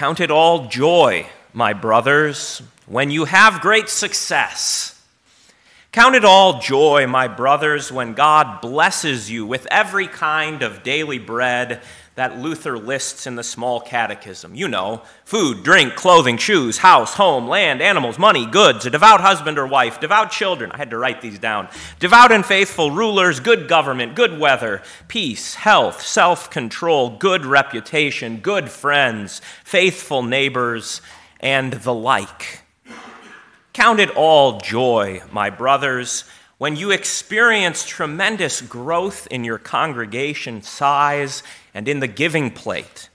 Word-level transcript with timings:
Count 0.00 0.20
it 0.20 0.30
all 0.30 0.66
joy, 0.66 1.26
my 1.52 1.74
brothers, 1.74 2.62
when 2.86 3.10
you 3.10 3.26
have 3.26 3.60
great 3.60 3.90
success. 3.90 4.98
Count 5.92 6.14
it 6.14 6.24
all 6.24 6.58
joy, 6.58 7.06
my 7.06 7.28
brothers, 7.28 7.92
when 7.92 8.14
God 8.14 8.62
blesses 8.62 9.30
you 9.30 9.44
with 9.44 9.66
every 9.70 10.06
kind 10.06 10.62
of 10.62 10.82
daily 10.82 11.18
bread 11.18 11.82
that 12.20 12.38
Luther 12.38 12.76
lists 12.76 13.26
in 13.26 13.36
the 13.36 13.42
small 13.42 13.80
catechism. 13.80 14.54
You 14.54 14.68
know, 14.68 15.00
food, 15.24 15.62
drink, 15.62 15.94
clothing, 15.94 16.36
shoes, 16.36 16.76
house, 16.76 17.14
home, 17.14 17.48
land, 17.48 17.80
animals, 17.80 18.18
money, 18.18 18.44
goods, 18.44 18.84
a 18.84 18.90
devout 18.90 19.22
husband 19.22 19.58
or 19.58 19.66
wife, 19.66 20.00
devout 20.00 20.30
children. 20.30 20.70
I 20.70 20.76
had 20.76 20.90
to 20.90 20.98
write 20.98 21.22
these 21.22 21.38
down. 21.38 21.68
Devout 21.98 22.30
and 22.30 22.44
faithful 22.44 22.90
rulers, 22.90 23.40
good 23.40 23.68
government, 23.68 24.16
good 24.16 24.38
weather, 24.38 24.82
peace, 25.08 25.54
health, 25.54 26.02
self 26.02 26.50
control, 26.50 27.08
good 27.08 27.46
reputation, 27.46 28.40
good 28.40 28.68
friends, 28.68 29.40
faithful 29.64 30.22
neighbors, 30.22 31.00
and 31.40 31.72
the 31.72 31.94
like. 31.94 32.64
Count 33.72 33.98
it 33.98 34.10
all 34.10 34.60
joy, 34.60 35.22
my 35.32 35.48
brothers 35.48 36.24
when 36.60 36.76
you 36.76 36.90
experience 36.90 37.86
tremendous 37.86 38.60
growth 38.60 39.26
in 39.30 39.44
your 39.44 39.56
congregation 39.56 40.60
size 40.60 41.42
and 41.72 41.88
in 41.88 42.00
the 42.00 42.06
giving 42.06 42.50
plate. 42.50 43.08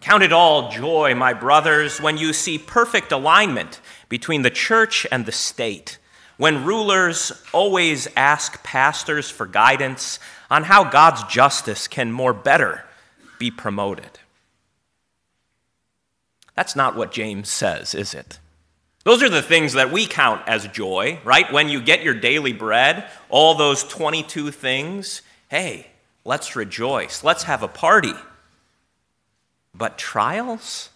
Count 0.00 0.24
it 0.24 0.32
all 0.32 0.68
joy, 0.68 1.14
my 1.14 1.32
brothers, 1.32 2.00
when 2.00 2.18
you 2.18 2.32
see 2.32 2.58
perfect 2.58 3.12
alignment 3.12 3.80
between 4.08 4.42
the 4.42 4.50
church 4.50 5.06
and 5.12 5.26
the 5.26 5.30
state, 5.30 5.98
when 6.38 6.64
rulers 6.64 7.30
always 7.52 8.08
ask 8.16 8.64
pastors 8.64 9.30
for 9.30 9.46
guidance 9.46 10.18
on 10.50 10.64
how 10.64 10.82
God's 10.82 11.22
justice 11.32 11.86
can 11.86 12.10
more 12.10 12.34
better 12.34 12.84
be 13.38 13.52
promoted. 13.52 14.18
That's 16.56 16.74
not 16.74 16.96
what 16.96 17.12
James 17.12 17.48
says, 17.48 17.94
is 17.94 18.12
it? 18.12 18.40
Those 19.04 19.22
are 19.22 19.30
the 19.30 19.42
things 19.42 19.72
that 19.72 19.90
we 19.90 20.06
count 20.06 20.42
as 20.46 20.66
joy, 20.68 21.20
right? 21.24 21.50
When 21.50 21.70
you 21.70 21.80
get 21.80 22.02
your 22.02 22.14
daily 22.14 22.52
bread, 22.52 23.08
all 23.30 23.54
those 23.54 23.82
22 23.84 24.50
things, 24.50 25.22
hey, 25.48 25.86
let's 26.24 26.54
rejoice, 26.54 27.24
let's 27.24 27.44
have 27.44 27.62
a 27.62 27.68
party. 27.68 28.12
But 29.74 29.96
trials? 29.96 30.90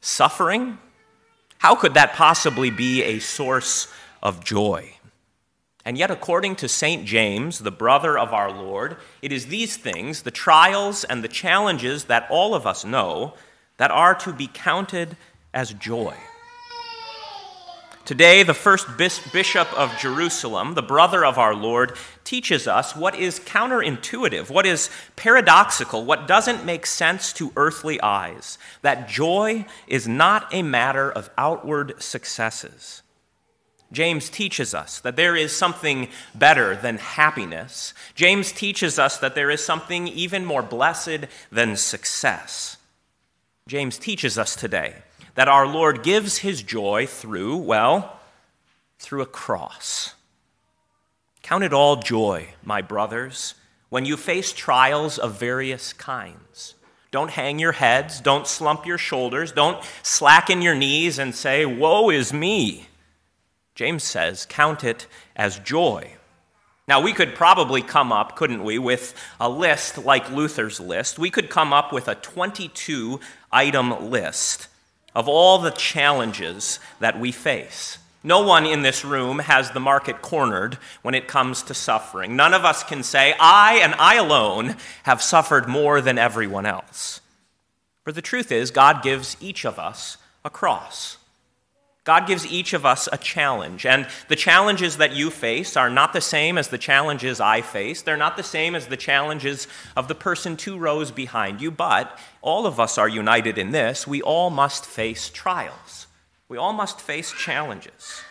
Suffering? 0.00 0.78
How 1.58 1.74
could 1.74 1.94
that 1.94 2.14
possibly 2.14 2.70
be 2.70 3.02
a 3.02 3.18
source 3.18 3.88
of 4.22 4.42
joy? 4.42 4.94
And 5.84 5.98
yet, 5.98 6.10
according 6.10 6.56
to 6.56 6.68
St. 6.68 7.04
James, 7.04 7.58
the 7.58 7.70
brother 7.70 8.18
of 8.18 8.32
our 8.32 8.50
Lord, 8.50 8.96
it 9.20 9.30
is 9.30 9.46
these 9.46 9.76
things, 9.76 10.22
the 10.22 10.30
trials 10.30 11.04
and 11.04 11.22
the 11.22 11.28
challenges 11.28 12.04
that 12.06 12.26
all 12.30 12.54
of 12.54 12.66
us 12.66 12.84
know, 12.84 13.34
that 13.76 13.90
are 13.90 14.14
to 14.16 14.32
be 14.32 14.48
counted 14.52 15.16
as 15.52 15.72
joy. 15.74 16.14
Today, 18.06 18.44
the 18.44 18.54
first 18.54 18.86
bishop 18.96 19.72
of 19.76 19.98
Jerusalem, 19.98 20.74
the 20.74 20.82
brother 20.82 21.24
of 21.24 21.38
our 21.38 21.56
Lord, 21.56 21.96
teaches 22.22 22.68
us 22.68 22.94
what 22.94 23.16
is 23.16 23.40
counterintuitive, 23.40 24.48
what 24.48 24.64
is 24.64 24.90
paradoxical, 25.16 26.04
what 26.04 26.28
doesn't 26.28 26.64
make 26.64 26.86
sense 26.86 27.32
to 27.32 27.52
earthly 27.56 28.00
eyes 28.00 28.58
that 28.82 29.08
joy 29.08 29.66
is 29.88 30.06
not 30.06 30.46
a 30.54 30.62
matter 30.62 31.10
of 31.10 31.30
outward 31.36 32.00
successes. 32.00 33.02
James 33.90 34.30
teaches 34.30 34.72
us 34.72 35.00
that 35.00 35.16
there 35.16 35.34
is 35.34 35.54
something 35.54 36.06
better 36.32 36.76
than 36.76 36.98
happiness. 36.98 37.92
James 38.14 38.52
teaches 38.52 39.00
us 39.00 39.18
that 39.18 39.34
there 39.34 39.50
is 39.50 39.64
something 39.64 40.06
even 40.06 40.44
more 40.44 40.62
blessed 40.62 41.26
than 41.50 41.74
success. 41.74 42.76
James 43.68 43.98
teaches 43.98 44.38
us 44.38 44.54
today 44.54 44.94
that 45.34 45.48
our 45.48 45.66
Lord 45.66 46.04
gives 46.04 46.38
his 46.38 46.62
joy 46.62 47.06
through, 47.06 47.56
well, 47.56 48.20
through 48.98 49.22
a 49.22 49.26
cross. 49.26 50.14
Count 51.42 51.64
it 51.64 51.72
all 51.72 51.96
joy, 51.96 52.48
my 52.64 52.80
brothers, 52.80 53.54
when 53.88 54.04
you 54.04 54.16
face 54.16 54.52
trials 54.52 55.18
of 55.18 55.38
various 55.38 55.92
kinds. 55.92 56.74
Don't 57.10 57.30
hang 57.30 57.58
your 57.58 57.72
heads, 57.72 58.20
don't 58.20 58.46
slump 58.46 58.86
your 58.86 58.98
shoulders, 58.98 59.50
don't 59.50 59.82
slacken 60.02 60.62
your 60.62 60.74
knees 60.74 61.18
and 61.18 61.34
say, 61.34 61.66
Woe 61.66 62.10
is 62.10 62.32
me. 62.32 62.86
James 63.74 64.04
says, 64.04 64.46
Count 64.48 64.84
it 64.84 65.06
as 65.34 65.58
joy. 65.58 66.16
Now, 66.88 67.00
we 67.00 67.12
could 67.12 67.34
probably 67.34 67.82
come 67.82 68.12
up, 68.12 68.36
couldn't 68.36 68.62
we, 68.62 68.78
with 68.78 69.14
a 69.40 69.50
list 69.50 69.98
like 69.98 70.30
Luther's 70.30 70.78
list. 70.78 71.18
We 71.18 71.30
could 71.30 71.50
come 71.50 71.72
up 71.72 71.92
with 71.92 72.06
a 72.06 72.14
22 72.14 73.18
item 73.56 74.10
list 74.10 74.68
of 75.14 75.28
all 75.28 75.58
the 75.58 75.70
challenges 75.70 76.78
that 77.00 77.18
we 77.18 77.32
face. 77.32 77.96
No 78.22 78.42
one 78.42 78.66
in 78.66 78.82
this 78.82 79.04
room 79.04 79.38
has 79.38 79.70
the 79.70 79.80
market 79.80 80.20
cornered 80.20 80.74
when 81.00 81.14
it 81.14 81.26
comes 81.26 81.62
to 81.62 81.74
suffering. 81.74 82.36
None 82.36 82.52
of 82.52 82.64
us 82.64 82.84
can 82.84 83.02
say, 83.02 83.34
I 83.40 83.76
and 83.76 83.94
I 83.94 84.16
alone 84.16 84.76
have 85.04 85.22
suffered 85.22 85.68
more 85.68 86.00
than 86.00 86.18
everyone 86.18 86.66
else. 86.66 87.20
For 88.04 88.12
the 88.12 88.20
truth 88.20 88.52
is, 88.52 88.70
God 88.70 89.02
gives 89.02 89.36
each 89.40 89.64
of 89.64 89.78
us 89.78 90.18
a 90.44 90.50
cross. 90.50 91.16
God 92.06 92.28
gives 92.28 92.46
each 92.46 92.72
of 92.72 92.86
us 92.86 93.08
a 93.10 93.18
challenge. 93.18 93.84
And 93.84 94.06
the 94.28 94.36
challenges 94.36 94.98
that 94.98 95.12
you 95.12 95.28
face 95.28 95.76
are 95.76 95.90
not 95.90 96.12
the 96.12 96.20
same 96.20 96.56
as 96.56 96.68
the 96.68 96.78
challenges 96.78 97.40
I 97.40 97.62
face. 97.62 98.00
They're 98.00 98.16
not 98.16 98.36
the 98.36 98.44
same 98.44 98.76
as 98.76 98.86
the 98.86 98.96
challenges 98.96 99.66
of 99.96 100.06
the 100.06 100.14
person 100.14 100.56
two 100.56 100.78
rows 100.78 101.10
behind 101.10 101.60
you. 101.60 101.72
But 101.72 102.16
all 102.42 102.64
of 102.64 102.78
us 102.78 102.96
are 102.96 103.08
united 103.08 103.58
in 103.58 103.72
this. 103.72 104.06
We 104.06 104.22
all 104.22 104.50
must 104.50 104.86
face 104.86 105.28
trials, 105.28 106.06
we 106.48 106.56
all 106.56 106.72
must 106.72 107.00
face 107.00 107.32
challenges. 107.32 108.22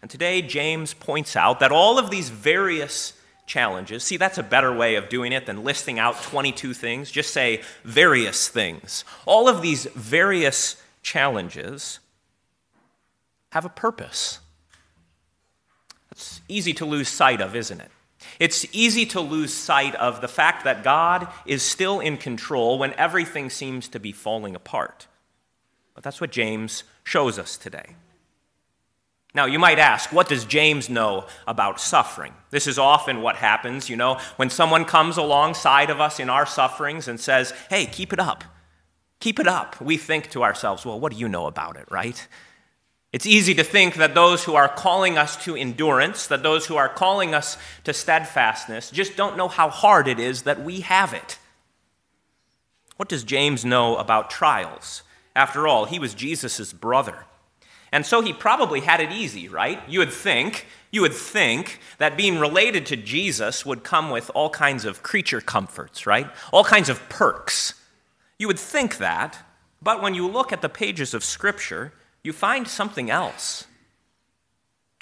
And 0.00 0.08
today, 0.08 0.40
James 0.40 0.94
points 0.94 1.34
out 1.34 1.58
that 1.58 1.72
all 1.72 1.98
of 1.98 2.10
these 2.10 2.28
various 2.28 3.14
challenges, 3.46 4.04
see, 4.04 4.16
that's 4.16 4.38
a 4.38 4.42
better 4.44 4.72
way 4.72 4.94
of 4.94 5.08
doing 5.08 5.32
it 5.32 5.46
than 5.46 5.64
listing 5.64 5.98
out 5.98 6.22
22 6.22 6.74
things. 6.74 7.10
Just 7.10 7.32
say 7.32 7.62
various 7.82 8.46
things. 8.46 9.04
All 9.24 9.48
of 9.48 9.62
these 9.62 9.86
various 9.86 10.80
challenges 11.02 11.98
have 13.56 13.64
a 13.64 13.70
purpose. 13.70 14.40
It's 16.10 16.42
easy 16.46 16.74
to 16.74 16.84
lose 16.84 17.08
sight 17.08 17.40
of, 17.40 17.56
isn't 17.56 17.80
it? 17.80 17.90
It's 18.38 18.66
easy 18.70 19.06
to 19.06 19.20
lose 19.22 19.52
sight 19.52 19.94
of 19.94 20.20
the 20.20 20.28
fact 20.28 20.64
that 20.64 20.84
God 20.84 21.26
is 21.46 21.62
still 21.62 22.00
in 22.00 22.18
control 22.18 22.78
when 22.78 22.92
everything 22.98 23.48
seems 23.48 23.88
to 23.88 23.98
be 23.98 24.12
falling 24.12 24.54
apart. 24.54 25.06
But 25.94 26.04
that's 26.04 26.20
what 26.20 26.32
James 26.32 26.84
shows 27.02 27.38
us 27.38 27.56
today. 27.56 27.96
Now, 29.34 29.46
you 29.46 29.58
might 29.58 29.78
ask, 29.78 30.12
what 30.12 30.28
does 30.28 30.44
James 30.44 30.90
know 30.90 31.24
about 31.46 31.80
suffering? 31.80 32.34
This 32.50 32.66
is 32.66 32.78
often 32.78 33.22
what 33.22 33.36
happens, 33.36 33.88
you 33.88 33.96
know, 33.96 34.18
when 34.36 34.50
someone 34.50 34.84
comes 34.84 35.16
alongside 35.16 35.88
of 35.88 35.98
us 35.98 36.20
in 36.20 36.28
our 36.28 36.44
sufferings 36.44 37.08
and 37.08 37.18
says, 37.18 37.54
hey, 37.70 37.86
keep 37.86 38.12
it 38.12 38.20
up. 38.20 38.44
Keep 39.20 39.40
it 39.40 39.46
up. 39.46 39.80
We 39.80 39.96
think 39.96 40.28
to 40.32 40.42
ourselves, 40.42 40.84
well, 40.84 41.00
what 41.00 41.12
do 41.12 41.18
you 41.18 41.28
know 41.28 41.46
about 41.46 41.76
it, 41.76 41.86
right? 41.90 42.28
It's 43.16 43.24
easy 43.24 43.54
to 43.54 43.64
think 43.64 43.94
that 43.94 44.14
those 44.14 44.44
who 44.44 44.56
are 44.56 44.68
calling 44.68 45.16
us 45.16 45.42
to 45.46 45.56
endurance, 45.56 46.26
that 46.26 46.42
those 46.42 46.66
who 46.66 46.76
are 46.76 46.90
calling 46.90 47.34
us 47.34 47.56
to 47.84 47.94
steadfastness, 47.94 48.90
just 48.90 49.16
don't 49.16 49.38
know 49.38 49.48
how 49.48 49.70
hard 49.70 50.06
it 50.06 50.20
is 50.20 50.42
that 50.42 50.62
we 50.62 50.80
have 50.80 51.14
it. 51.14 51.38
What 52.98 53.08
does 53.08 53.24
James 53.24 53.64
know 53.64 53.96
about 53.96 54.28
trials? 54.28 55.02
After 55.34 55.66
all, 55.66 55.86
he 55.86 55.98
was 55.98 56.12
Jesus' 56.12 56.74
brother. 56.74 57.24
And 57.90 58.04
so 58.04 58.20
he 58.20 58.34
probably 58.34 58.80
had 58.80 59.00
it 59.00 59.12
easy, 59.12 59.48
right? 59.48 59.80
You 59.88 60.00
would 60.00 60.12
think, 60.12 60.66
you 60.90 61.00
would 61.00 61.14
think 61.14 61.80
that 61.96 62.18
being 62.18 62.38
related 62.38 62.84
to 62.84 62.96
Jesus 62.96 63.64
would 63.64 63.82
come 63.82 64.10
with 64.10 64.30
all 64.34 64.50
kinds 64.50 64.84
of 64.84 65.02
creature 65.02 65.40
comforts, 65.40 66.06
right? 66.06 66.30
All 66.52 66.64
kinds 66.64 66.90
of 66.90 67.08
perks. 67.08 67.72
You 68.38 68.46
would 68.46 68.58
think 68.58 68.98
that, 68.98 69.38
but 69.80 70.02
when 70.02 70.12
you 70.12 70.28
look 70.28 70.52
at 70.52 70.60
the 70.60 70.68
pages 70.68 71.14
of 71.14 71.24
Scripture, 71.24 71.94
you 72.26 72.32
find 72.32 72.66
something 72.66 73.10
else. 73.10 73.64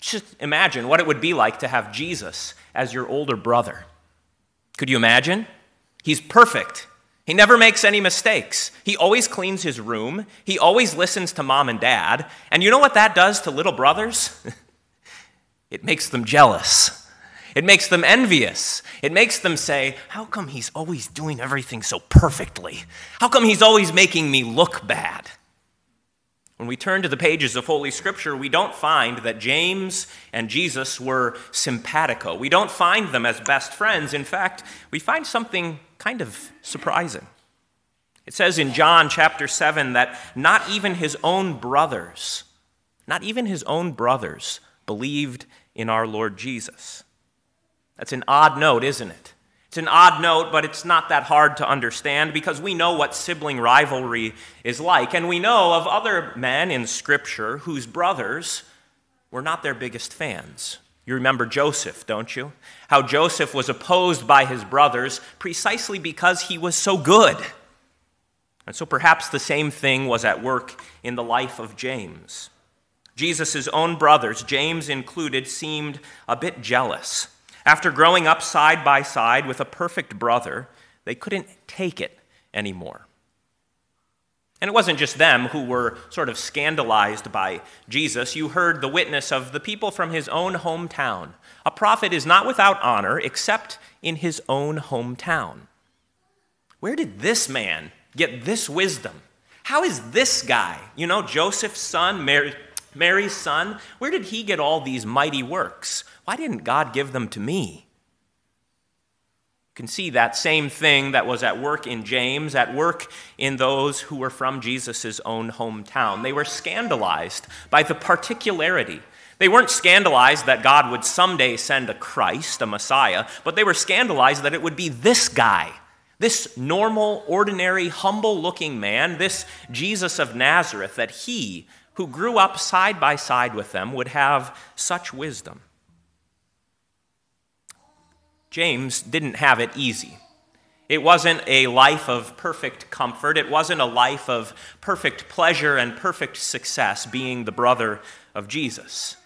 Just 0.01 0.37
imagine 0.39 0.87
what 0.87 1.01
it 1.01 1.07
would 1.07 1.21
be 1.21 1.33
like 1.33 1.61
to 1.61 1.69
have 1.69 1.93
Jesus 1.93 2.55
as 2.75 2.93
your 2.93 3.09
older 3.09 3.37
brother. 3.37 3.87
Could 4.77 4.91
you 4.91 4.97
imagine? 4.97 5.47
He's 6.03 6.21
perfect. 6.21 6.87
He 7.25 7.33
never 7.33 7.57
makes 7.57 7.85
any 7.85 8.01
mistakes. 8.01 8.71
He 8.85 8.97
always 8.99 9.27
cleans 9.27 9.63
his 9.63 9.81
room. 9.81 10.27
He 10.45 10.59
always 10.59 10.95
listens 10.95 11.33
to 11.33 11.43
mom 11.43 11.71
and 11.71 11.81
dad. 11.81 12.27
And 12.51 12.63
you 12.63 12.71
know 12.71 12.79
what 12.79 12.95
that 12.95 13.15
does 13.15 13.41
to 13.43 13.51
little 13.51 13.73
brothers? 13.73 14.39
it 15.71 15.83
makes 15.83 16.11
them 16.11 16.27
jealous. 16.27 17.09
It 17.55 17.65
makes 17.65 17.89
them 17.89 18.05
envious. 18.05 18.83
It 19.01 19.13
makes 19.13 19.39
them 19.39 19.57
say, 19.57 19.97
How 20.09 20.27
come 20.27 20.49
he's 20.49 20.71
always 20.75 21.07
doing 21.07 21.41
everything 21.41 21.83
so 21.83 22.01
perfectly? 22.01 22.85
How 23.21 23.29
come 23.29 23.45
he's 23.45 23.63
always 23.63 23.93
making 23.93 24.31
me 24.31 24.45
look 24.45 24.87
bad? 24.87 25.31
When 26.57 26.69
we 26.69 26.77
turn 26.77 27.03
to 27.03 27.09
the 27.09 27.17
pages 27.17 27.57
of 27.57 27.67
Holy 27.67 27.91
Scripture, 27.91 28.37
we 28.37 28.49
don't 28.49 28.75
find 28.75 29.19
that 29.19 29.41
James 29.41 30.07
and 30.33 30.49
Jesus 30.49 31.01
were 31.01 31.37
simpatico. 31.51 32.37
We 32.37 32.49
don't 32.49 32.71
find 32.71 33.09
them 33.09 33.27
as 33.27 33.41
best 33.41 33.73
friends. 33.73 34.15
In 34.15 34.25
fact, 34.25 34.63
we 34.93 35.01
find 35.01 35.27
something 35.27 35.81
kind 35.99 36.21
of 36.21 36.53
surprising. 36.63 37.27
It 38.25 38.35
says 38.35 38.59
in 38.59 38.73
John 38.73 39.09
chapter 39.09 39.49
7 39.49 39.95
that 39.95 40.19
not 40.35 40.69
even 40.71 40.95
his 40.95 41.17
own 41.25 41.59
brothers, 41.59 42.45
not 43.07 43.23
even 43.23 43.47
his 43.47 43.65
own 43.65 43.93
brothers 43.93 44.61
believed 44.87 45.47
in 45.75 45.91
our 45.91 46.07
Lord 46.07 46.37
Jesus. 46.39 47.03
That's 47.97 48.13
an 48.13 48.25
odd 48.29 48.59
note, 48.59 48.85
isn't 48.85 49.11
it? 49.11 49.34
It's 49.75 49.79
an 49.81 49.89
odd 49.89 50.23
note, 50.23 50.53
but 50.53 50.65
it's 50.65 50.85
not 50.85 51.09
that 51.09 51.25
hard 51.25 51.57
to 51.57 51.69
understand 51.69 52.33
because 52.33 52.61
we 52.61 52.75
know 52.75 52.93
what 52.93 53.13
sibling 53.13 53.59
rivalry 53.59 54.33
is 54.63 54.79
like. 54.79 55.15
And 55.15 55.27
we 55.29 55.41
know 55.41 55.75
of 55.75 55.89
other 55.89 56.33
men 56.37 56.71
in 56.71 56.87
Scripture 56.87 57.59
whose 57.59 57.85
brothers 57.85 58.63
were 59.33 59.43
not 59.43 59.65
their 59.65 59.75
biggest 59.75 60.15
fans. 60.15 60.79
You 61.05 61.15
remember 61.15 61.45
Joseph, 61.45 62.07
don't 62.07 62.37
you? 62.37 62.53
How 62.87 63.03
Joseph 63.03 63.53
was 63.53 63.69
opposed 63.69 64.29
by 64.29 64.45
his 64.45 64.63
brothers 64.63 65.21
precisely 65.41 65.99
because 65.99 66.43
he 66.43 66.57
was 66.57 66.77
so 66.77 66.97
good. 66.97 67.37
And 68.69 68.77
so 68.77 68.87
perhaps 68.87 69.29
the 69.29 69.41
same 69.41 69.73
thing 69.73 70.07
was 70.07 70.25
at 70.25 70.41
work 70.41 70.81
in 71.03 71.17
the 71.17 71.25
life 71.25 71.59
of 71.59 71.75
James. 71.75 72.49
Jesus' 73.17 73.67
own 73.67 73.97
brothers, 73.97 74.45
James 74.45 74.89
included, 74.89 75.49
seemed 75.49 75.99
a 76.29 76.37
bit 76.37 76.63
jealous. 76.63 77.27
After 77.67 77.91
growing 77.91 78.27
up 78.27 78.43
side 78.43 78.85
by 78.85 79.03
side 79.03 79.47
with 79.47 79.61
a 79.61 79.65
perfect 79.65 80.19
brother, 80.19 80.69
they 81.05 81.15
couldn't 81.15 81.49
take 81.67 82.01
it 82.01 82.19
anymore. 82.53 83.07
And 84.61 84.69
it 84.69 84.75
wasn't 84.75 84.99
just 84.99 85.19
them 85.19 85.49
who 85.49 85.65
were 85.65 85.99
sort 86.11 86.29
of 86.29 86.39
scandalized 86.39 87.31
by 87.31 87.61
Jesus. 87.89 88.37
You 88.37 88.49
heard 88.49 88.81
the 88.81 88.89
witness 88.89 89.31
of 89.31 89.53
the 89.53 89.61
people 89.61 89.91
from 89.91 90.11
his 90.11 90.29
own 90.29 90.55
hometown. 90.55 91.35
A 91.67 91.71
prophet 91.71 92.13
is 92.13 92.25
not 92.25 92.47
without 92.47 92.81
honor 92.83 93.19
except 93.19 93.79
in 94.01 94.17
his 94.17 94.41
own 94.49 94.79
hometown. 94.79 95.67
Where 96.81 96.97
did 96.97 97.21
this 97.21 97.49
man 97.49 97.93
get 98.17 98.45
this 98.45 98.69
wisdom? 98.69 99.23
How 99.65 99.83
is 99.83 100.11
this 100.13 100.43
guy, 100.43 100.79
you 100.95 101.07
know, 101.07 101.23
Joseph's 101.23 101.81
son, 101.81 102.25
Mary, 102.25 102.55
Mary's 102.95 103.35
son, 103.35 103.79
where 103.99 104.11
did 104.11 104.27
he 104.27 104.43
get 104.43 104.61
all 104.61 104.81
these 104.81 105.05
mighty 105.07 105.43
works? 105.43 106.05
Why 106.25 106.37
didn't 106.37 106.65
God 106.65 106.93
give 106.93 107.13
them 107.13 107.29
to 107.29 107.41
me? 107.41 107.87
You 109.71 109.75
can 109.77 109.87
see 109.89 110.11
that 110.11 110.37
same 110.37 110.69
thing 110.69 111.13
that 111.13 111.27
was 111.27 111.43
at 111.43 111.61
work 111.61 111.87
in 111.87 112.05
James, 112.05 112.55
at 112.55 112.75
work 112.75 113.11
in 113.37 113.57
those 113.57 114.03
who 114.03 114.17
were 114.17 114.31
from 114.31 114.61
Jesus' 114.61 115.21
own 115.25 115.51
hometown. 115.51 116.23
They 116.23 116.33
were 116.33 116.45
scandalized 116.45 117.47
by 117.71 117.83
the 117.83 117.95
particularity. 117.95 119.01
They 119.39 119.49
weren't 119.49 119.71
scandalized 119.71 120.47
that 120.47 120.63
God 120.63 120.91
would 120.91 121.05
someday 121.05 121.57
send 121.57 121.91
a 121.91 121.95
Christ, 121.95 122.63
a 122.63 122.67
Messiah, 122.67 123.27
but 123.43 123.57
they 123.57 123.65
were 123.65 123.75
scandalized 123.75 124.45
that 124.45 124.55
it 124.55 124.63
would 124.63 124.77
be 124.77 124.89
this 124.89 125.29
guy 125.29 125.73
this 126.19 126.57
normal, 126.57 127.25
ordinary, 127.27 127.89
humble 127.89 128.41
looking 128.41 128.79
man, 128.81 129.19
this 129.19 129.45
Jesus 129.71 130.19
of 130.19 130.35
Nazareth, 130.35 130.97
that 130.97 131.11
he, 131.11 131.67
who 131.95 132.07
grew 132.07 132.39
up 132.39 132.59
side 132.59 133.01
by 133.01 133.17
side 133.17 133.55
with 133.55 133.73
them, 133.73 133.93
would 133.93 134.09
have 134.09 134.57
such 134.77 135.13
wisdom. 135.13 135.61
James 138.51 139.03
didn't 139.03 139.37
have 139.37 139.59
it 139.59 139.71
easy. 139.77 140.19
It 140.89 141.03
wasn't 141.03 141.43
a 141.47 141.67
life 141.67 142.09
of 142.09 142.37
perfect 142.37 142.91
comfort. 142.91 143.39
It 143.39 143.51
wasn't 143.51 143.81
a 143.81 143.87
life 143.87 144.29
of 144.29 144.55
perfect 144.81 145.29
pleasure 145.29 145.77
and 145.77 145.97
perfect 145.97 146.37
success 146.37 147.07
being 147.07 147.45
the 147.45 147.53
brother 147.53 148.01
of 148.35 148.49
Jesus. 148.49 149.17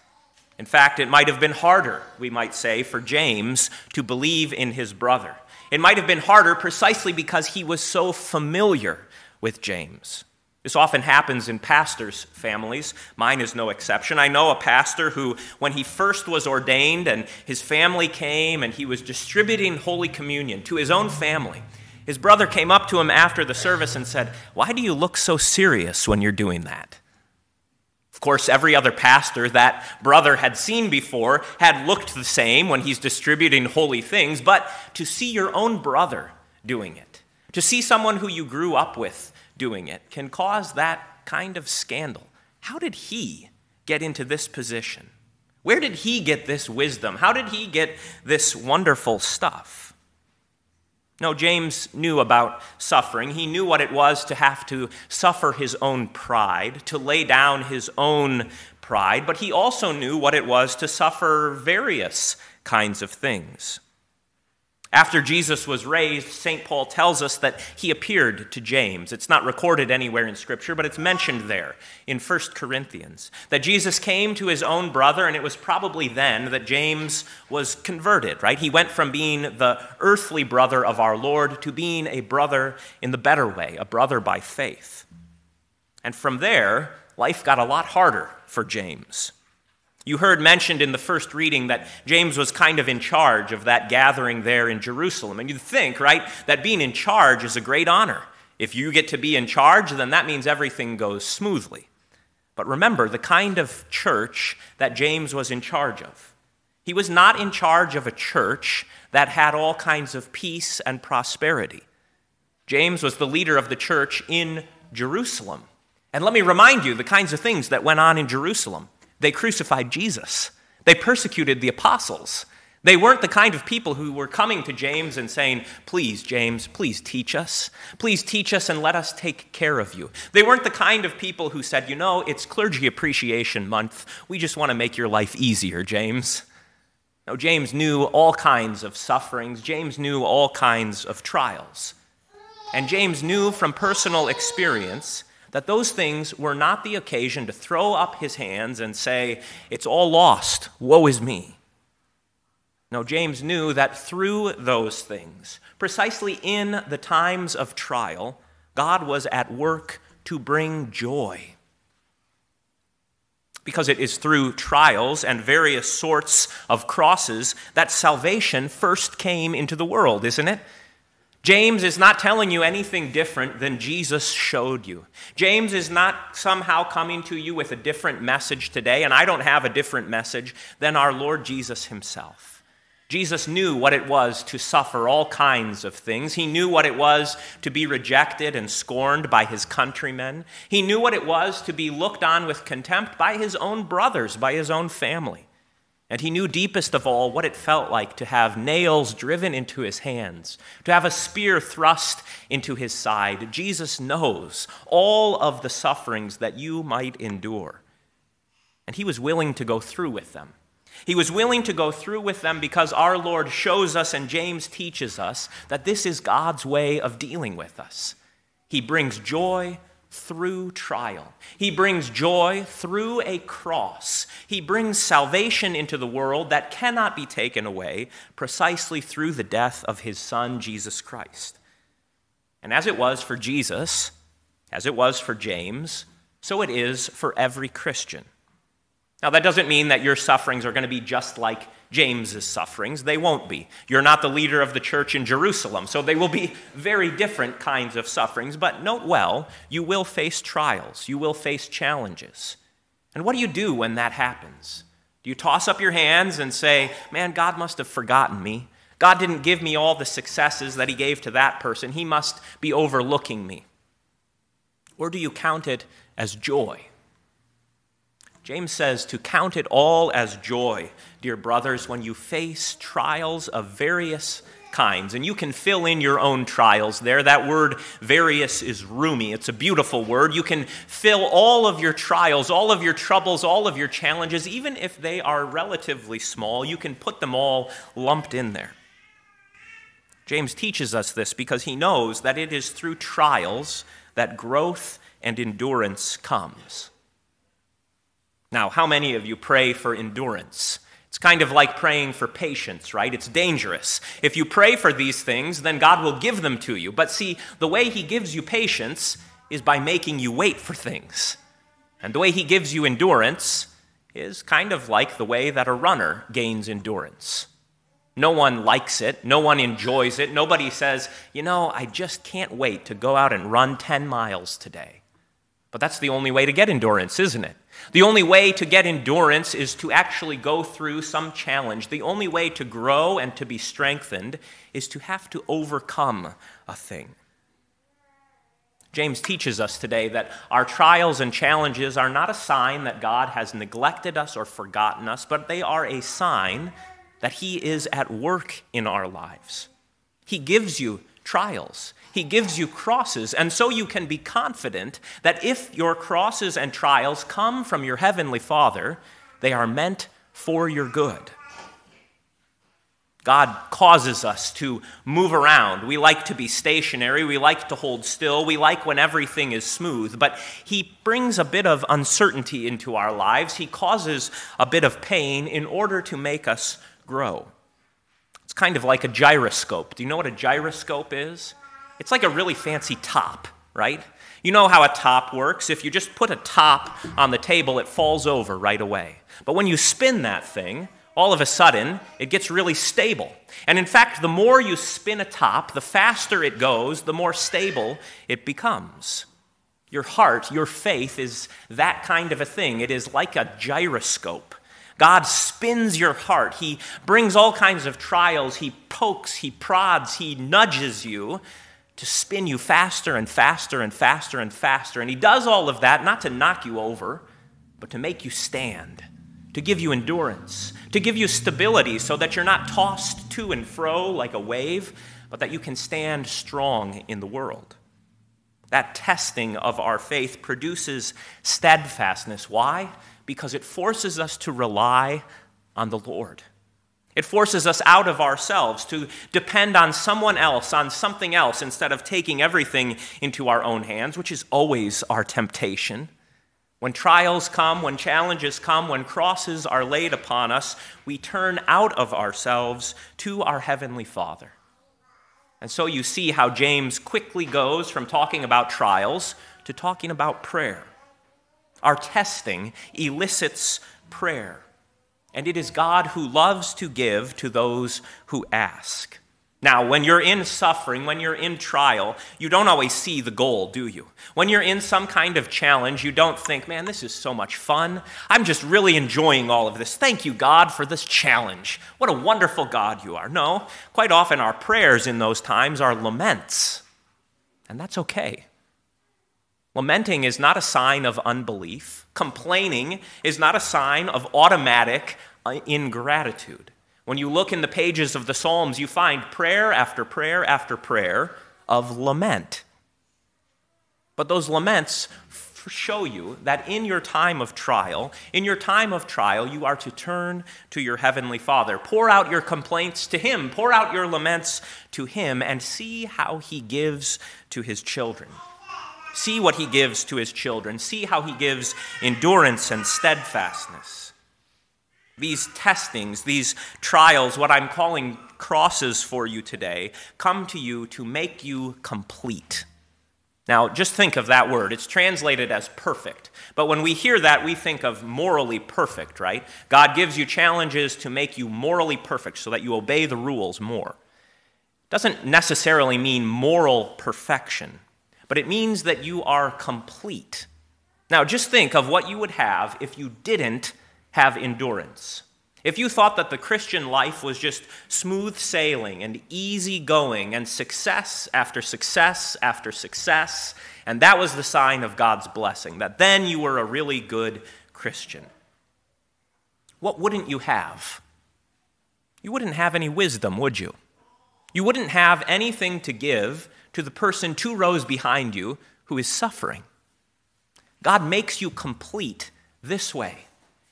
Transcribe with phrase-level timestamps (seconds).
[0.57, 4.71] In fact, it might have been harder, we might say, for James to believe in
[4.71, 5.35] his brother.
[5.71, 9.07] It might have been harder precisely because he was so familiar
[9.41, 10.23] with James.
[10.63, 12.93] This often happens in pastors' families.
[13.15, 14.19] Mine is no exception.
[14.19, 18.73] I know a pastor who, when he first was ordained and his family came and
[18.73, 21.63] he was distributing Holy Communion to his own family,
[22.05, 25.15] his brother came up to him after the service and said, Why do you look
[25.15, 26.99] so serious when you're doing that?
[28.13, 32.81] Of course, every other pastor that brother had seen before had looked the same when
[32.81, 36.31] he's distributing holy things, but to see your own brother
[36.65, 37.23] doing it,
[37.53, 41.69] to see someone who you grew up with doing it, can cause that kind of
[41.69, 42.25] scandal.
[42.61, 43.51] How did he
[43.85, 45.11] get into this position?
[45.61, 47.17] Where did he get this wisdom?
[47.17, 49.93] How did he get this wonderful stuff?
[51.21, 53.31] No, James knew about suffering.
[53.31, 57.63] He knew what it was to have to suffer his own pride, to lay down
[57.63, 63.11] his own pride, but he also knew what it was to suffer various kinds of
[63.11, 63.81] things.
[64.91, 66.63] After Jesus was raised, St.
[66.63, 69.13] Paul tells us that he appeared to James.
[69.13, 71.75] It's not recorded anywhere in Scripture, but it's mentioned there
[72.07, 73.29] in 1 Corinthians.
[73.49, 77.75] That Jesus came to his own brother, and it was probably then that James was
[77.75, 78.57] converted, right?
[78.57, 83.11] He went from being the earthly brother of our Lord to being a brother in
[83.11, 85.05] the better way, a brother by faith.
[86.03, 89.33] And from there, life got a lot harder for James.
[90.09, 93.65] You heard mentioned in the first reading that James was kind of in charge of
[93.65, 95.39] that gathering there in Jerusalem.
[95.39, 98.23] And you'd think, right, that being in charge is a great honor.
[98.57, 101.89] If you get to be in charge, then that means everything goes smoothly.
[102.55, 106.33] But remember the kind of church that James was in charge of.
[106.83, 111.03] He was not in charge of a church that had all kinds of peace and
[111.03, 111.83] prosperity.
[112.65, 115.65] James was the leader of the church in Jerusalem.
[116.11, 118.89] And let me remind you the kinds of things that went on in Jerusalem.
[119.19, 120.51] They crucified Jesus.
[120.85, 122.45] They persecuted the apostles.
[122.83, 126.67] They weren't the kind of people who were coming to James and saying, Please, James,
[126.67, 127.69] please teach us.
[127.97, 130.09] Please teach us and let us take care of you.
[130.31, 134.05] They weren't the kind of people who said, You know, it's Clergy Appreciation Month.
[134.29, 136.43] We just want to make your life easier, James.
[137.27, 141.93] No, James knew all kinds of sufferings, James knew all kinds of trials.
[142.73, 147.93] And James knew from personal experience that those things were not the occasion to throw
[147.93, 151.57] up his hands and say, It's all lost, woe is me.
[152.91, 158.39] No, James knew that through those things, precisely in the times of trial,
[158.75, 161.55] God was at work to bring joy.
[163.63, 169.75] Because it is through trials and various sorts of crosses that salvation first came into
[169.75, 170.59] the world, isn't it?
[171.41, 175.05] James is not telling you anything different than Jesus showed you.
[175.35, 179.39] James is not somehow coming to you with a different message today, and I don't
[179.41, 182.59] have a different message than our Lord Jesus himself.
[183.07, 186.35] Jesus knew what it was to suffer all kinds of things.
[186.35, 190.45] He knew what it was to be rejected and scorned by his countrymen.
[190.69, 194.37] He knew what it was to be looked on with contempt by his own brothers,
[194.37, 195.48] by his own family.
[196.09, 199.81] And he knew deepest of all what it felt like to have nails driven into
[199.81, 203.51] his hands, to have a spear thrust into his side.
[203.51, 207.81] Jesus knows all of the sufferings that you might endure.
[208.87, 210.53] And he was willing to go through with them.
[211.05, 214.65] He was willing to go through with them because our Lord shows us and James
[214.67, 218.15] teaches us that this is God's way of dealing with us.
[218.67, 219.77] He brings joy
[220.11, 221.33] through trial.
[221.57, 224.25] He brings joy through a cross.
[224.47, 229.83] He brings salvation into the world that cannot be taken away precisely through the death
[229.85, 231.59] of his Son, Jesus Christ.
[232.63, 234.11] And as it was for Jesus,
[234.71, 236.05] as it was for James,
[236.41, 238.25] so it is for every Christian.
[239.21, 243.03] Now, that doesn't mean that your sufferings are going to be just like James's sufferings.
[243.03, 243.67] They won't be.
[243.87, 247.59] You're not the leader of the church in Jerusalem, so they will be very different
[247.59, 248.57] kinds of sufferings.
[248.57, 252.57] But note well, you will face trials, you will face challenges.
[253.15, 254.83] And what do you do when that happens?
[255.23, 258.67] Do you toss up your hands and say, Man, God must have forgotten me?
[258.99, 261.93] God didn't give me all the successes that He gave to that person.
[261.93, 263.65] He must be overlooking me.
[264.97, 265.85] Or do you count it
[266.17, 266.88] as joy?
[268.49, 270.89] James says to count it all as joy,
[271.21, 274.41] dear brothers, when you face trials of various
[274.71, 275.13] kinds.
[275.13, 277.21] And you can fill in your own trials there.
[277.21, 279.33] That word various is roomy.
[279.33, 280.33] It's a beautiful word.
[280.33, 284.47] You can fill all of your trials, all of your troubles, all of your challenges,
[284.47, 288.73] even if they are relatively small, you can put them all lumped in there.
[290.25, 295.39] James teaches us this because he knows that it is through trials that growth and
[295.39, 296.89] endurance comes.
[298.51, 300.79] Now, how many of you pray for endurance?
[301.07, 303.13] It's kind of like praying for patience, right?
[303.13, 304.01] It's dangerous.
[304.23, 306.91] If you pray for these things, then God will give them to you.
[306.91, 309.17] But see, the way He gives you patience
[309.51, 311.37] is by making you wait for things.
[312.01, 313.67] And the way He gives you endurance
[314.15, 317.47] is kind of like the way that a runner gains endurance.
[318.15, 319.23] No one likes it.
[319.23, 320.33] No one enjoys it.
[320.33, 324.57] Nobody says, you know, I just can't wait to go out and run 10 miles
[324.57, 325.01] today.
[325.71, 327.55] But that's the only way to get endurance, isn't it?
[327.91, 331.89] The only way to get endurance is to actually go through some challenge.
[331.89, 334.39] The only way to grow and to be strengthened
[334.73, 336.35] is to have to overcome
[336.67, 337.15] a thing.
[338.91, 343.29] James teaches us today that our trials and challenges are not a sign that God
[343.29, 346.73] has neglected us or forgotten us, but they are a sign
[347.19, 349.69] that He is at work in our lives.
[350.25, 351.93] He gives you trials.
[352.13, 356.73] He gives you crosses, and so you can be confident that if your crosses and
[356.73, 358.97] trials come from your heavenly Father,
[359.41, 361.31] they are meant for your good.
[363.23, 365.87] God causes us to move around.
[365.87, 367.23] We like to be stationary.
[367.23, 368.45] We like to hold still.
[368.45, 370.17] We like when everything is smooth.
[370.17, 373.57] But He brings a bit of uncertainty into our lives.
[373.57, 377.47] He causes a bit of pain in order to make us grow.
[378.49, 379.93] It's kind of like a gyroscope.
[379.93, 381.53] Do you know what a gyroscope is?
[381.99, 384.01] It's like a really fancy top, right?
[384.41, 385.69] You know how a top works.
[385.69, 389.17] If you just put a top on the table, it falls over right away.
[389.45, 393.31] But when you spin that thing, all of a sudden, it gets really stable.
[393.67, 397.33] And in fact, the more you spin a top, the faster it goes, the more
[397.33, 399.27] stable it becomes.
[399.91, 402.81] Your heart, your faith is that kind of a thing.
[402.81, 404.55] It is like a gyroscope.
[404.99, 406.55] God spins your heart.
[406.55, 408.57] He brings all kinds of trials.
[408.57, 411.41] He pokes, He prods, He nudges you
[411.95, 415.01] to spin you faster and faster and faster and faster.
[415.01, 417.23] And He does all of that not to knock you over,
[417.79, 419.03] but to make you stand,
[419.53, 423.65] to give you endurance, to give you stability so that you're not tossed to and
[423.65, 424.93] fro like a wave,
[425.29, 427.77] but that you can stand strong in the world.
[428.69, 432.49] That testing of our faith produces steadfastness.
[432.49, 432.89] Why?
[433.29, 435.23] Because it forces us to rely
[435.75, 436.41] on the Lord.
[437.15, 441.91] It forces us out of ourselves to depend on someone else, on something else, instead
[441.91, 446.09] of taking everything into our own hands, which is always our temptation.
[446.79, 451.95] When trials come, when challenges come, when crosses are laid upon us, we turn out
[451.99, 454.53] of ourselves to our Heavenly Father.
[455.61, 460.41] And so you see how James quickly goes from talking about trials to talking about
[460.41, 460.88] prayer.
[461.81, 464.61] Our testing elicits prayer,
[465.33, 469.19] and it is God who loves to give to those who ask.
[469.61, 473.69] Now, when you're in suffering, when you're in trial, you don't always see the goal,
[473.69, 474.07] do you?
[474.33, 477.57] When you're in some kind of challenge, you don't think, man, this is so much
[477.57, 478.01] fun.
[478.29, 479.97] I'm just really enjoying all of this.
[479.97, 481.81] Thank you, God, for this challenge.
[481.97, 483.27] What a wonderful God you are.
[483.27, 486.83] No, quite often our prayers in those times are laments,
[487.67, 488.45] and that's okay.
[489.75, 495.59] Lamenting is not a sign of unbelief, complaining is not a sign of automatic uh,
[495.65, 496.71] ingratitude.
[497.05, 500.77] When you look in the pages of the Psalms, you find prayer after prayer after
[500.77, 501.35] prayer
[501.67, 502.63] of lament.
[504.15, 505.07] But those laments
[505.67, 509.75] show you that in your time of trial, in your time of trial, you are
[509.77, 511.77] to turn to your heavenly Father.
[511.77, 514.61] Pour out your complaints to Him, pour out your laments
[514.91, 517.19] to Him, and see how He gives
[517.51, 518.29] to His children.
[519.13, 520.79] See what He gives to His children.
[520.79, 524.13] See how He gives endurance and steadfastness.
[525.17, 531.03] These testings, these trials, what I'm calling crosses for you today, come to you to
[531.03, 532.65] make you complete.
[533.49, 534.71] Now, just think of that word.
[534.71, 536.29] It's translated as perfect.
[536.53, 539.43] But when we hear that, we think of morally perfect, right?
[539.69, 543.59] God gives you challenges to make you morally perfect so that you obey the rules
[543.59, 543.95] more.
[544.91, 547.79] Doesn't necessarily mean moral perfection,
[548.29, 550.47] but it means that you are complete.
[551.09, 553.73] Now, just think of what you would have if you didn't
[554.11, 555.23] have endurance.
[555.63, 560.47] If you thought that the Christian life was just smooth sailing and easy going and
[560.47, 563.55] success after success after success,
[563.85, 567.41] and that was the sign of God's blessing, that then you were a really good
[567.73, 568.25] Christian,
[569.79, 571.01] what wouldn't you have?
[572.21, 573.73] You wouldn't have any wisdom, would you?
[574.53, 579.05] You wouldn't have anything to give to the person two rows behind you who is
[579.05, 579.63] suffering.
[580.81, 582.31] God makes you complete
[582.63, 583.25] this way.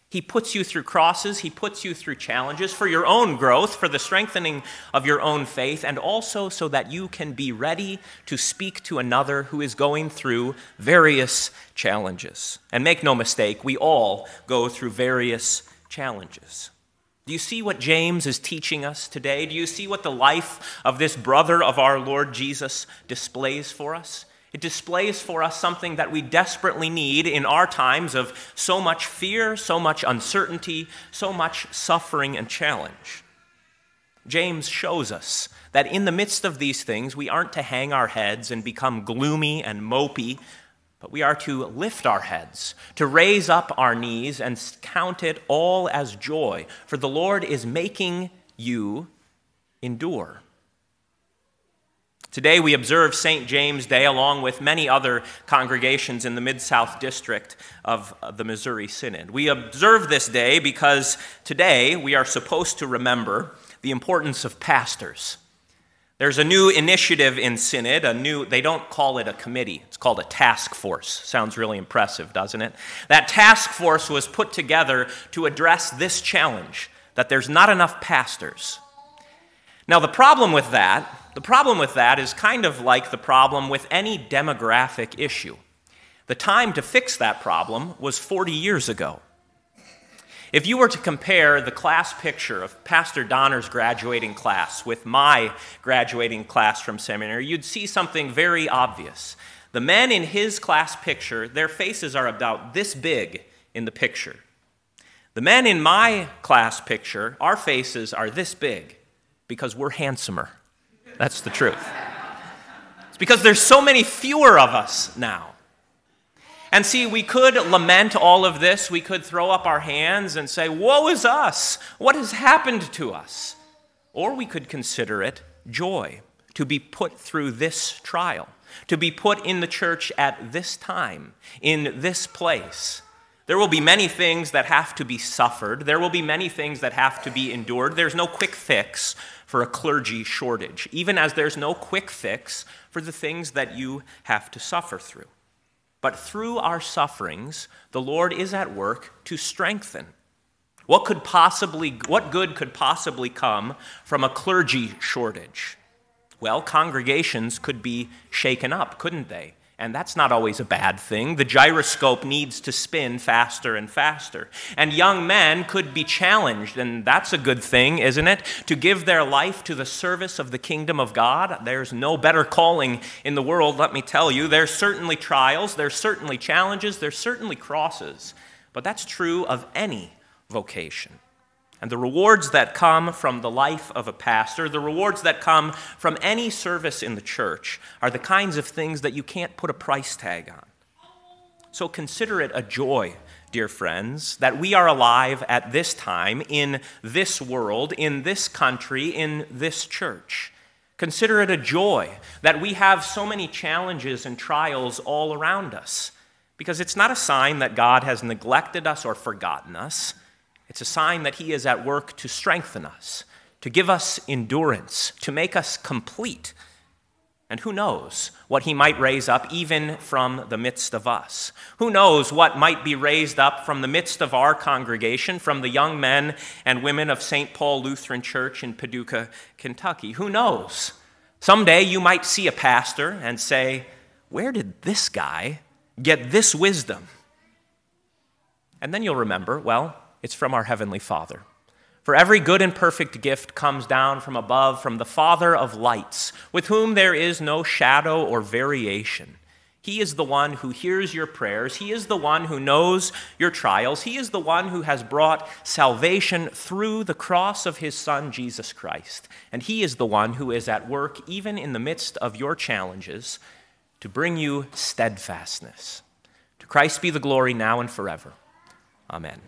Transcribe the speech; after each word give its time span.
He 0.09 0.21
puts 0.21 0.53
you 0.53 0.65
through 0.65 0.83
crosses, 0.83 1.39
He 1.39 1.49
puts 1.49 1.85
you 1.85 1.93
through 1.93 2.15
challenges 2.15 2.73
for 2.73 2.85
your 2.85 3.05
own 3.05 3.37
growth, 3.37 3.77
for 3.77 3.87
the 3.87 3.97
strengthening 3.97 4.61
of 4.93 5.05
your 5.05 5.21
own 5.21 5.45
faith, 5.45 5.85
and 5.85 5.97
also 5.97 6.49
so 6.49 6.67
that 6.67 6.91
you 6.91 7.07
can 7.07 7.31
be 7.31 7.53
ready 7.53 7.99
to 8.25 8.35
speak 8.35 8.83
to 8.83 8.99
another 8.99 9.43
who 9.43 9.61
is 9.61 9.73
going 9.73 10.09
through 10.09 10.55
various 10.77 11.51
challenges. 11.75 12.59
And 12.73 12.83
make 12.83 13.03
no 13.03 13.15
mistake, 13.15 13.63
we 13.63 13.77
all 13.77 14.27
go 14.47 14.67
through 14.67 14.89
various 14.89 15.63
challenges. 15.87 16.71
Do 17.27 17.33
you 17.33 17.39
see 17.39 17.61
what 17.61 17.81
James 17.81 18.25
is 18.25 18.39
teaching 18.39 18.85
us 18.85 19.09
today? 19.09 19.45
Do 19.45 19.53
you 19.53 19.67
see 19.67 19.85
what 19.85 20.01
the 20.01 20.09
life 20.09 20.79
of 20.85 20.97
this 20.97 21.17
brother 21.17 21.61
of 21.61 21.77
our 21.77 21.99
Lord 21.99 22.33
Jesus 22.33 22.87
displays 23.09 23.69
for 23.69 23.95
us? 23.95 24.23
It 24.53 24.61
displays 24.61 25.21
for 25.21 25.43
us 25.43 25.59
something 25.59 25.97
that 25.97 26.09
we 26.09 26.21
desperately 26.21 26.89
need 26.89 27.27
in 27.27 27.45
our 27.45 27.67
times 27.67 28.15
of 28.15 28.53
so 28.55 28.79
much 28.79 29.05
fear, 29.05 29.57
so 29.57 29.77
much 29.77 30.05
uncertainty, 30.07 30.87
so 31.11 31.33
much 31.33 31.67
suffering 31.69 32.37
and 32.37 32.47
challenge. 32.47 33.25
James 34.25 34.69
shows 34.69 35.11
us 35.11 35.49
that 35.73 35.87
in 35.87 36.05
the 36.05 36.13
midst 36.13 36.45
of 36.45 36.59
these 36.59 36.85
things, 36.85 37.13
we 37.13 37.27
aren't 37.27 37.51
to 37.53 37.61
hang 37.61 37.91
our 37.91 38.07
heads 38.07 38.51
and 38.51 38.63
become 38.63 39.03
gloomy 39.03 39.61
and 39.61 39.81
mopey, 39.81 40.39
but 41.07 41.13
we 41.13 41.21
are 41.21 41.35
to 41.35 41.63
lift 41.67 42.05
our 42.05 42.19
heads, 42.19 42.75
to 42.95 43.07
raise 43.07 43.47
up 43.47 43.71
our 43.77 43.95
knees 43.95 44.41
and 44.41 44.61
count 44.81 45.23
it 45.23 45.41
all 45.47 45.87
as 45.87 46.17
joy, 46.17 46.65
for 46.85 46.97
the 46.97 47.07
Lord 47.07 47.45
is 47.45 47.65
making 47.65 48.29
you 48.57 49.07
endure. 49.81 50.41
Today 52.29 52.59
we 52.59 52.73
observe 52.73 53.15
St. 53.15 53.47
James 53.47 53.85
Day 53.85 54.03
along 54.03 54.41
with 54.41 54.59
many 54.59 54.89
other 54.89 55.23
congregations 55.45 56.25
in 56.25 56.35
the 56.35 56.41
Mid 56.41 56.59
South 56.59 56.99
District 56.99 57.55
of 57.85 58.13
the 58.35 58.43
Missouri 58.43 58.89
Synod. 58.89 59.31
We 59.31 59.47
observe 59.47 60.09
this 60.09 60.27
day 60.27 60.59
because 60.59 61.17
today 61.45 61.95
we 61.95 62.15
are 62.15 62.25
supposed 62.25 62.79
to 62.79 62.85
remember 62.85 63.55
the 63.81 63.91
importance 63.91 64.43
of 64.43 64.59
pastors. 64.59 65.37
There's 66.19 66.39
a 66.39 66.43
new 66.43 66.69
initiative 66.69 67.37
in 67.37 67.57
Synod, 67.57 68.03
a 68.03 68.13
new, 68.13 68.45
they 68.45 68.61
don't 68.61 68.89
call 68.89 69.19
it 69.19 69.27
a 69.27 69.33
committee, 69.33 69.83
it's 69.87 69.97
called 69.97 70.19
a 70.19 70.23
task 70.23 70.73
force. 70.73 71.07
Sounds 71.07 71.57
really 71.57 71.77
impressive, 71.77 72.33
doesn't 72.33 72.61
it? 72.61 72.73
That 73.07 73.27
task 73.27 73.69
force 73.69 74.09
was 74.09 74.27
put 74.27 74.51
together 74.51 75.07
to 75.31 75.45
address 75.45 75.91
this 75.91 76.21
challenge 76.21 76.89
that 77.15 77.29
there's 77.29 77.49
not 77.49 77.69
enough 77.69 78.01
pastors. 78.01 78.79
Now, 79.87 79.99
the 79.99 80.07
problem 80.07 80.51
with 80.51 80.71
that 80.71 81.27
the 81.37 81.41
problem 81.41 81.77
with 81.77 81.93
that 81.93 82.17
is 82.17 82.33
kind 82.33 82.65
of 82.65 82.81
like 82.81 83.11
the 83.11 83.17
problem 83.19 83.69
with 83.69 83.85
any 83.91 84.17
demographic 84.17 85.19
issue. 85.19 85.55
The 86.25 86.33
time 86.33 86.73
to 86.73 86.81
fix 86.81 87.15
that 87.17 87.41
problem 87.41 87.93
was 87.99 88.17
40 88.17 88.51
years 88.51 88.89
ago. 88.89 89.19
If 90.53 90.65
you 90.65 90.77
were 90.77 90.87
to 90.87 90.97
compare 90.97 91.59
the 91.59 91.71
class 91.71 92.13
picture 92.13 92.63
of 92.63 92.81
Pastor 92.85 93.25
Donner's 93.25 93.67
graduating 93.67 94.33
class 94.33 94.85
with 94.85 95.05
my 95.05 95.51
graduating 95.81 96.45
class 96.45 96.81
from 96.81 96.99
seminary, 96.99 97.45
you'd 97.45 97.65
see 97.65 97.85
something 97.85 98.31
very 98.31 98.69
obvious. 98.69 99.35
The 99.73 99.81
men 99.81 100.09
in 100.11 100.23
his 100.23 100.57
class 100.57 100.95
picture, 100.95 101.49
their 101.49 101.67
faces 101.67 102.15
are 102.15 102.27
about 102.27 102.73
this 102.73 102.95
big 102.95 103.43
in 103.73 103.83
the 103.83 103.91
picture. 103.91 104.37
The 105.33 105.41
men 105.41 105.67
in 105.67 105.81
my 105.81 106.29
class 106.41 106.79
picture, 106.79 107.35
our 107.41 107.57
faces 107.57 108.13
are 108.13 108.29
this 108.29 108.55
big 108.55 108.97
because 109.49 109.75
we're 109.75 109.91
handsomer. 109.91 110.49
That's 111.17 111.41
the 111.41 111.49
truth. 111.49 111.85
It's 113.09 113.17
because 113.17 113.43
there's 113.43 113.61
so 113.61 113.81
many 113.81 114.03
fewer 114.03 114.57
of 114.57 114.69
us 114.69 115.15
now. 115.17 115.55
And 116.71 116.85
see, 116.85 117.05
we 117.05 117.23
could 117.23 117.55
lament 117.55 118.15
all 118.15 118.45
of 118.45 118.59
this. 118.59 118.91
We 118.91 119.01
could 119.01 119.23
throw 119.23 119.49
up 119.49 119.65
our 119.65 119.79
hands 119.79 120.35
and 120.35 120.49
say, 120.49 120.67
Woe 120.69 121.07
is 121.07 121.25
us! 121.25 121.77
What 121.97 122.15
has 122.15 122.33
happened 122.33 122.81
to 122.93 123.13
us? 123.13 123.55
Or 124.13 124.33
we 124.35 124.45
could 124.45 124.67
consider 124.67 125.21
it 125.23 125.43
joy 125.69 126.21
to 126.55 126.65
be 126.65 126.79
put 126.79 127.19
through 127.19 127.51
this 127.51 127.99
trial, 128.03 128.49
to 128.87 128.97
be 128.97 129.11
put 129.11 129.45
in 129.45 129.59
the 129.59 129.67
church 129.67 130.11
at 130.17 130.51
this 130.51 130.75
time, 130.75 131.33
in 131.61 132.01
this 132.01 132.27
place. 132.27 133.01
There 133.45 133.57
will 133.57 133.69
be 133.69 133.79
many 133.79 134.09
things 134.09 134.51
that 134.51 134.65
have 134.65 134.93
to 134.95 135.05
be 135.05 135.17
suffered. 135.17 135.85
There 135.85 135.99
will 135.99 136.09
be 136.09 136.21
many 136.21 136.49
things 136.49 136.81
that 136.81 136.93
have 136.93 137.23
to 137.23 137.31
be 137.31 137.53
endured. 137.53 137.95
There's 137.95 138.15
no 138.15 138.27
quick 138.27 138.55
fix 138.55 139.15
for 139.45 139.61
a 139.61 139.67
clergy 139.67 140.25
shortage, 140.25 140.89
even 140.91 141.17
as 141.17 141.33
there's 141.33 141.55
no 141.55 141.73
quick 141.73 142.09
fix 142.09 142.65
for 142.91 142.99
the 142.99 143.13
things 143.13 143.51
that 143.51 143.77
you 143.77 144.03
have 144.23 144.51
to 144.51 144.59
suffer 144.59 144.99
through. 144.99 145.27
But 146.01 146.17
through 146.17 146.57
our 146.59 146.79
sufferings, 146.79 147.67
the 147.91 148.01
Lord 148.01 148.31
is 148.31 148.53
at 148.53 148.73
work 148.73 149.13
to 149.25 149.37
strengthen. 149.37 150.07
What 150.85 151.05
could 151.05 151.23
possibly 151.23 151.99
what 152.07 152.31
good 152.31 152.55
could 152.55 152.73
possibly 152.73 153.29
come 153.29 153.75
from 154.05 154.23
a 154.23 154.29
clergy 154.29 154.93
shortage? 154.99 155.77
Well, 156.39 156.61
congregations 156.61 157.59
could 157.59 157.81
be 157.81 158.09
shaken 158.29 158.71
up, 158.71 158.97
couldn't 158.97 159.27
they? 159.27 159.55
And 159.79 159.93
that's 159.93 160.15
not 160.15 160.31
always 160.31 160.59
a 160.59 160.65
bad 160.65 160.99
thing. 160.99 161.35
The 161.35 161.45
gyroscope 161.45 162.23
needs 162.23 162.59
to 162.61 162.71
spin 162.71 163.19
faster 163.19 163.75
and 163.75 163.87
faster. 163.87 164.49
And 164.75 164.91
young 164.91 165.27
men 165.27 165.65
could 165.65 165.93
be 165.93 166.03
challenged, 166.03 166.79
and 166.79 167.05
that's 167.05 167.31
a 167.31 167.37
good 167.37 167.63
thing, 167.63 167.99
isn't 167.99 168.27
it? 168.27 168.43
To 168.65 168.75
give 168.75 169.05
their 169.05 169.23
life 169.23 169.63
to 169.65 169.75
the 169.75 169.85
service 169.85 170.39
of 170.39 170.49
the 170.49 170.57
kingdom 170.57 170.99
of 170.99 171.13
God. 171.13 171.59
There's 171.63 171.93
no 171.93 172.17
better 172.17 172.43
calling 172.43 173.01
in 173.23 173.35
the 173.35 173.43
world, 173.43 173.77
let 173.77 173.93
me 173.93 174.01
tell 174.01 174.31
you. 174.31 174.47
There's 174.47 174.71
certainly 174.71 175.15
trials, 175.15 175.75
there's 175.75 175.95
certainly 175.95 176.39
challenges, 176.39 176.97
there's 176.97 177.17
certainly 177.17 177.55
crosses. 177.55 178.33
But 178.73 178.83
that's 178.83 179.05
true 179.05 179.45
of 179.45 179.67
any 179.75 180.11
vocation. 180.49 181.16
And 181.81 181.91
the 181.91 181.97
rewards 181.97 182.51
that 182.51 182.73
come 182.73 183.13
from 183.13 183.41
the 183.41 183.51
life 183.51 183.91
of 183.91 184.07
a 184.07 184.13
pastor, 184.13 184.67
the 184.67 184.79
rewards 184.79 185.21
that 185.21 185.41
come 185.41 185.73
from 185.97 186.17
any 186.21 186.49
service 186.49 187.03
in 187.03 187.15
the 187.15 187.21
church, 187.21 187.79
are 188.01 188.09
the 188.09 188.17
kinds 188.17 188.57
of 188.57 188.65
things 188.65 189.01
that 189.01 189.13
you 189.13 189.21
can't 189.21 189.55
put 189.57 189.69
a 189.69 189.75
price 189.75 190.15
tag 190.15 190.49
on. 190.49 190.65
So 191.71 191.87
consider 191.87 192.41
it 192.41 192.49
a 192.55 192.63
joy, 192.63 193.17
dear 193.51 193.67
friends, 193.67 194.37
that 194.37 194.57
we 194.57 194.73
are 194.73 194.87
alive 194.87 195.43
at 195.47 195.71
this 195.71 195.93
time, 195.93 196.41
in 196.49 196.81
this 197.03 197.39
world, 197.39 197.93
in 197.93 198.23
this 198.23 198.47
country, 198.47 199.09
in 199.09 199.45
this 199.51 199.85
church. 199.85 200.51
Consider 200.97 201.41
it 201.41 201.51
a 201.51 201.57
joy 201.57 202.17
that 202.41 202.59
we 202.59 202.73
have 202.73 203.05
so 203.05 203.23
many 203.23 203.47
challenges 203.47 204.25
and 204.25 204.39
trials 204.39 204.97
all 204.97 205.31
around 205.31 205.75
us, 205.75 206.11
because 206.57 206.79
it's 206.79 206.95
not 206.95 207.11
a 207.11 207.15
sign 207.15 207.59
that 207.59 207.75
God 207.75 208.03
has 208.03 208.23
neglected 208.23 208.87
us 208.87 209.05
or 209.05 209.13
forgotten 209.13 209.75
us. 209.75 210.15
It's 210.69 210.81
a 210.81 210.85
sign 210.85 211.23
that 211.23 211.35
He 211.35 211.53
is 211.53 211.65
at 211.65 211.85
work 211.85 212.17
to 212.17 212.27
strengthen 212.27 212.85
us, 212.85 213.23
to 213.61 213.69
give 213.69 213.89
us 213.89 214.19
endurance, 214.27 215.13
to 215.21 215.31
make 215.31 215.55
us 215.55 215.77
complete. 215.77 216.53
And 217.49 217.61
who 217.61 217.71
knows 217.71 218.31
what 218.49 218.63
He 218.63 218.73
might 218.73 218.99
raise 218.99 219.29
up 219.29 219.51
even 219.51 219.97
from 219.97 220.45
the 220.49 220.57
midst 220.57 220.93
of 220.93 221.07
us? 221.07 221.53
Who 221.77 221.89
knows 221.89 222.33
what 222.33 222.57
might 222.57 222.83
be 222.83 222.95
raised 222.95 223.39
up 223.39 223.65
from 223.65 223.81
the 223.81 223.87
midst 223.87 224.21
of 224.21 224.33
our 224.33 224.53
congregation, 224.53 225.39
from 225.39 225.61
the 225.61 225.69
young 225.69 225.99
men 225.99 226.35
and 226.65 226.83
women 226.83 227.09
of 227.09 227.21
St. 227.21 227.53
Paul 227.53 227.81
Lutheran 227.81 228.21
Church 228.21 228.63
in 228.63 228.73
Paducah, 228.73 229.29
Kentucky? 229.57 230.11
Who 230.13 230.29
knows? 230.29 230.91
Someday 231.39 231.83
you 231.83 232.01
might 232.01 232.25
see 232.25 232.47
a 232.47 232.51
pastor 232.51 233.11
and 233.11 233.39
say, 233.39 233.85
Where 234.29 234.51
did 234.51 234.81
this 234.81 235.07
guy 235.07 235.59
get 236.01 236.31
this 236.31 236.53
wisdom? 236.53 237.07
And 238.81 238.93
then 238.93 239.03
you'll 239.03 239.15
remember, 239.15 239.59
well, 239.59 239.95
it's 240.27 240.33
from 240.33 240.53
our 240.53 240.65
Heavenly 240.65 240.99
Father. 240.99 241.43
For 242.03 242.13
every 242.13 242.41
good 242.41 242.61
and 242.61 242.75
perfect 242.75 243.21
gift 243.21 243.55
comes 243.55 243.87
down 243.87 244.19
from 244.19 244.35
above, 244.35 244.81
from 244.81 244.97
the 244.97 245.05
Father 245.05 245.55
of 245.55 245.73
lights, 245.73 246.33
with 246.51 246.67
whom 246.67 246.95
there 246.95 247.13
is 247.13 247.39
no 247.39 247.63
shadow 247.63 248.25
or 248.25 248.41
variation. 248.41 249.37
He 249.81 250.01
is 250.01 250.15
the 250.15 250.25
one 250.25 250.51
who 250.51 250.71
hears 250.71 251.13
your 251.13 251.27
prayers. 251.27 251.77
He 251.77 251.93
is 251.93 252.07
the 252.07 252.17
one 252.17 252.43
who 252.43 252.59
knows 252.59 253.13
your 253.39 253.51
trials. 253.51 254.01
He 254.01 254.17
is 254.17 254.31
the 254.31 254.39
one 254.41 254.67
who 254.67 254.81
has 254.81 255.01
brought 255.01 255.47
salvation 255.63 256.49
through 256.49 257.05
the 257.05 257.13
cross 257.13 257.65
of 257.65 257.77
his 257.77 257.95
Son, 257.95 258.33
Jesus 258.33 258.73
Christ. 258.73 259.29
And 259.49 259.63
he 259.63 259.81
is 259.81 259.95
the 259.95 260.05
one 260.05 260.33
who 260.33 260.51
is 260.51 260.67
at 260.67 260.89
work, 260.89 261.21
even 261.29 261.57
in 261.57 261.71
the 261.71 261.79
midst 261.79 262.17
of 262.17 262.35
your 262.35 262.53
challenges, 262.53 263.39
to 264.01 264.09
bring 264.09 264.35
you 264.35 264.65
steadfastness. 264.73 266.01
To 266.59 266.65
Christ 266.67 267.01
be 267.01 267.11
the 267.11 267.21
glory 267.21 267.53
now 267.53 267.79
and 267.79 267.89
forever. 267.89 268.33
Amen. 269.09 269.39